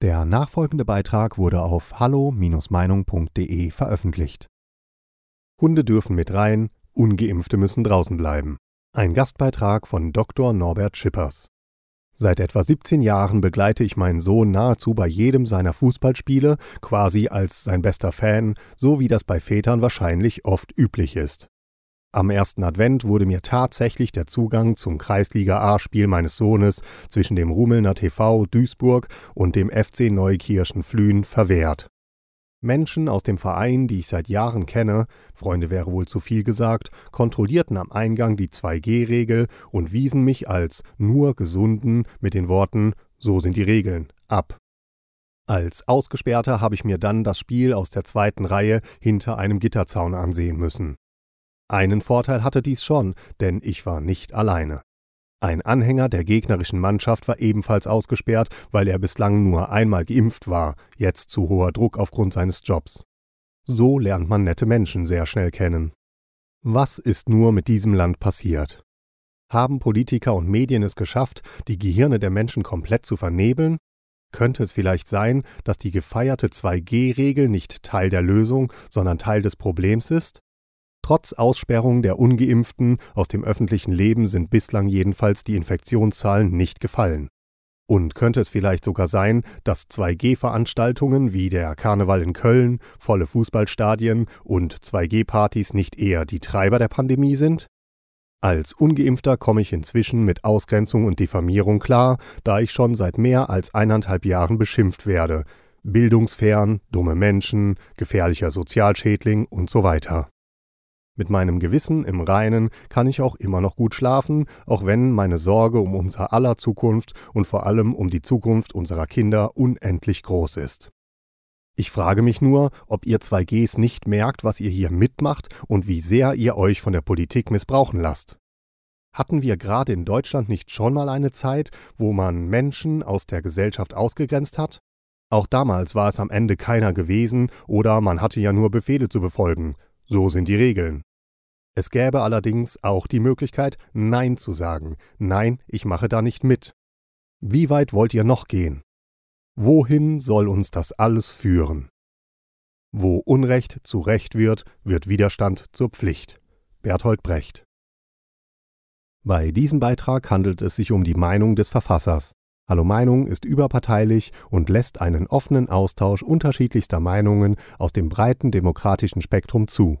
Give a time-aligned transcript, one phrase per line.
[0.00, 4.46] Der nachfolgende Beitrag wurde auf hallo-meinung.de veröffentlicht.
[5.60, 8.58] Hunde dürfen mit rein, ungeimpfte müssen draußen bleiben.
[8.94, 10.52] Ein Gastbeitrag von Dr.
[10.52, 11.48] Norbert Schippers.
[12.14, 17.64] Seit etwa 17 Jahren begleite ich meinen Sohn nahezu bei jedem seiner Fußballspiele, quasi als
[17.64, 21.48] sein bester Fan, so wie das bei Vätern wahrscheinlich oft üblich ist.
[22.10, 26.80] Am ersten Advent wurde mir tatsächlich der Zugang zum Kreisliga-A-Spiel meines Sohnes
[27.10, 31.88] zwischen dem Rumelner TV Duisburg und dem FC Neukirchen Flühen verwehrt.
[32.62, 36.88] Menschen aus dem Verein, die ich seit Jahren kenne, Freunde wäre wohl zu viel gesagt,
[37.12, 43.38] kontrollierten am Eingang die 2G-Regel und wiesen mich als nur gesunden mit den Worten So
[43.38, 44.56] sind die Regeln ab.
[45.46, 50.14] Als Ausgesperrter habe ich mir dann das Spiel aus der zweiten Reihe hinter einem Gitterzaun
[50.14, 50.96] ansehen müssen.
[51.68, 54.82] Einen Vorteil hatte dies schon, denn ich war nicht alleine.
[55.40, 60.74] Ein Anhänger der gegnerischen Mannschaft war ebenfalls ausgesperrt, weil er bislang nur einmal geimpft war,
[60.96, 63.04] jetzt zu hoher Druck aufgrund seines Jobs.
[63.64, 65.92] So lernt man nette Menschen sehr schnell kennen.
[66.64, 68.82] Was ist nur mit diesem Land passiert?
[69.50, 73.76] Haben Politiker und Medien es geschafft, die Gehirne der Menschen komplett zu vernebeln?
[74.32, 79.54] Könnte es vielleicht sein, dass die gefeierte 2G-Regel nicht Teil der Lösung, sondern Teil des
[79.54, 80.40] Problems ist?
[81.08, 87.28] Trotz Aussperrung der ungeimpften aus dem öffentlichen Leben sind bislang jedenfalls die Infektionszahlen nicht gefallen.
[87.88, 94.26] Und könnte es vielleicht sogar sein, dass 2G-Veranstaltungen wie der Karneval in Köln, volle Fußballstadien
[94.44, 97.68] und 2G-Partys nicht eher die Treiber der Pandemie sind?
[98.42, 103.48] Als ungeimpfter komme ich inzwischen mit Ausgrenzung und Diffamierung klar, da ich schon seit mehr
[103.48, 105.44] als eineinhalb Jahren beschimpft werde.
[105.82, 110.28] Bildungsfern, dumme Menschen, gefährlicher Sozialschädling und so weiter.
[111.18, 115.38] Mit meinem Gewissen im Reinen kann ich auch immer noch gut schlafen, auch wenn meine
[115.38, 120.58] Sorge um unser aller Zukunft und vor allem um die Zukunft unserer Kinder unendlich groß
[120.58, 120.92] ist.
[121.74, 126.00] Ich frage mich nur, ob ihr 2Gs nicht merkt, was ihr hier mitmacht und wie
[126.00, 128.38] sehr ihr euch von der Politik missbrauchen lasst.
[129.12, 133.42] Hatten wir gerade in Deutschland nicht schon mal eine Zeit, wo man Menschen aus der
[133.42, 134.78] Gesellschaft ausgegrenzt hat?
[135.30, 139.20] Auch damals war es am Ende keiner gewesen oder man hatte ja nur Befehle zu
[139.20, 139.74] befolgen.
[140.06, 141.02] So sind die Regeln.
[141.78, 144.96] Es gäbe allerdings auch die Möglichkeit, Nein zu sagen.
[145.18, 146.74] Nein, ich mache da nicht mit.
[147.40, 148.82] Wie weit wollt ihr noch gehen?
[149.54, 151.88] Wohin soll uns das alles führen?
[152.90, 156.40] Wo Unrecht zu Recht wird, wird Widerstand zur Pflicht.
[156.82, 157.62] Berthold Brecht.
[159.22, 162.32] Bei diesem Beitrag handelt es sich um die Meinung des Verfassers.
[162.68, 169.22] Hallo Meinung ist überparteilich und lässt einen offenen Austausch unterschiedlichster Meinungen aus dem breiten demokratischen
[169.22, 170.00] Spektrum zu.